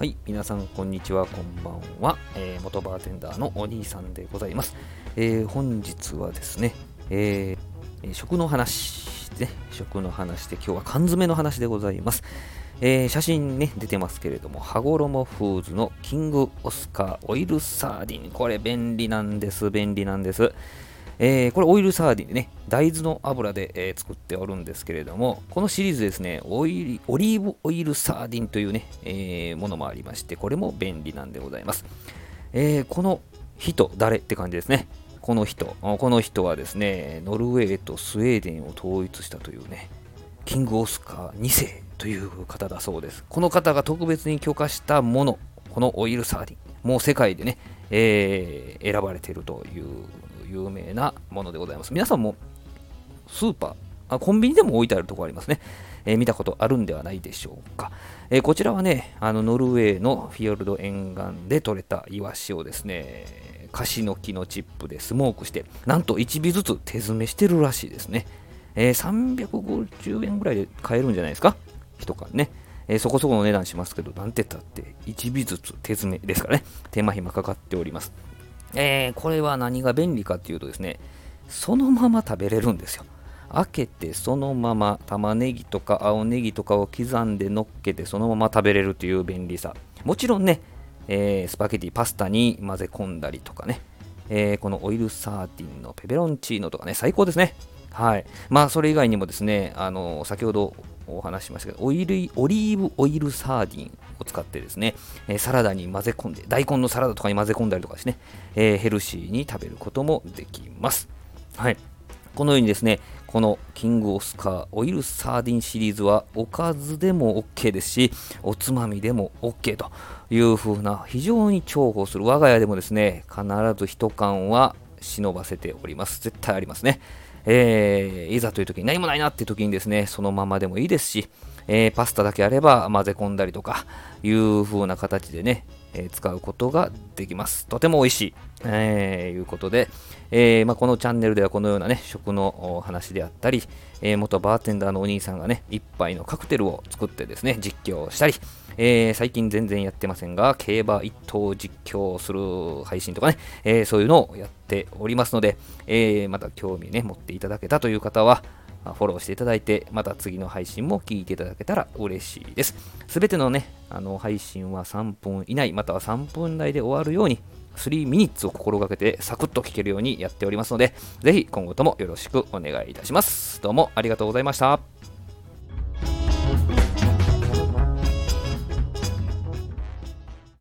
[0.00, 4.74] はい、皆さんこんにちは、こんばんは、えー、元バーテンダーのお兄さんでございます。
[5.14, 6.74] えー、本日はですね、
[7.10, 12.22] えー、食の話ね、食の話で今日は缶詰の話でございます。
[12.80, 18.30] えー、写真ね、出てますけれども、羽衣フーズのキングオスカーオイルサーディン。
[18.30, 20.54] これ便利なんです、便利なんです。
[21.22, 31.84] えー、これオイルサーディンでね、大豆の油で、えー、作っておるんですけれども、このシリーズですね、オイオリーブオイルサーディンというね、えー、ものもありまして、これも便利なんでございます。
[32.54, 33.20] えこの
[33.58, 34.88] 人、誰って感じですね。
[35.20, 39.90] この人、この人はですね、ノルウェーとスウェーデンを統一したというね、
[40.46, 43.24] キングオスカー2世という方だそうです。
[43.28, 45.38] この方が特別に許可したもの、
[45.70, 47.58] このオイルサーディン、もう世界でね、
[47.90, 49.84] えー、選ばれているという
[50.50, 51.92] 有名なものでございます。
[51.92, 52.34] 皆さんも
[53.28, 53.74] スーパー、
[54.08, 55.60] あコンビニでも置いてあるところありますね。
[56.04, 57.92] えー、見たことあるんではないでしょうか。
[58.30, 68.26] えー、こちらはね、あのノルウェーのフィヨルド沿岸で採れたイワシをですね、カシの木のチップでスモークして、なんと1尾ずつ手詰めしてるらしいですね。
[68.74, 71.54] えー、350円ぐらいで買えるんじゃないですか？
[71.98, 72.50] 一缶ね。
[72.88, 78.12] えー、そこそこの値段しますけど、なんて言ったって1尾ずつ手詰めですからね、手間暇かかっております。
[78.74, 80.98] えー、これは何が便利かっていうとですね、
[81.48, 83.04] そのまま食べれるんですよ。
[83.52, 89.74] 開けてそのまま玉ねぎとか青ねぎとかを刻んでのっけてそのまま食べれるという便利さ。
[90.04, 90.60] もちろんね、
[91.08, 93.80] えー、スパゲティ、パスタに混ぜ込んだりとかね、
[94.28, 97.54] えー、このオイルサーティンのペペロンチーノとかね、最高ですね。
[97.90, 98.24] はい。
[98.48, 100.74] まあ、それ以外にもですね、あの、先ほど
[101.06, 104.94] お話ししましたけど、オイル、オリーブオイルサーディンを使ってですね、
[105.28, 108.18] え、サラダに混ぜ込んで、大根のサラダとかに混ぜ込んだりとかですね、
[108.54, 111.08] えー、ヘルシーに食べることもできます。
[111.56, 111.76] はい。
[112.34, 119.90] このようにですね、このキングオスカーオイルサーディンシリーズはおかずでも OK ですし、おつまみでも OK と
[120.30, 123.44] いう風な非常に重宝する我が家でもですね、必
[123.76, 126.20] ず一缶は忍ばせております。
[126.20, 127.00] 絶対ありますね。
[127.46, 131.28] えー、いざという時に何もないなっていう時にですね、そのままでもいいですし、
[131.72, 133.86] えー、パスタだけあれば混ぜ込んだりとか
[134.24, 135.64] いう風な形でね、
[135.94, 137.66] えー、使うことができます。
[137.68, 138.34] とても美味しい。
[138.64, 139.88] えー、いうことで、
[140.30, 143.62] えーまあ、このチャンネルではこのようなね、食の話であったり、
[144.02, 148.34] えー、元バーテンダーのお兄さんがね、一杯のカクテルを作ってですね、実況したり、
[148.76, 158.42] え、最近全然やってませんが、競馬一頭実況する配信とかね、え、そういうのをやっておりますので、え、また興味ね、持っていただけたという方は、
[158.84, 162.74] フォローしていただいて、また次の配信も聞いていただけたら嬉しいです。
[163.08, 167.38] すべてのね、あの配信は3分以内、または3分台で終わるように、
[167.76, 173.60] 3ミニッツを心がけてサクッと聞けるようにやっておりますので、ぜひ今後ともよろしくお願いいたします。
[173.62, 174.99] どうもありがとうございました。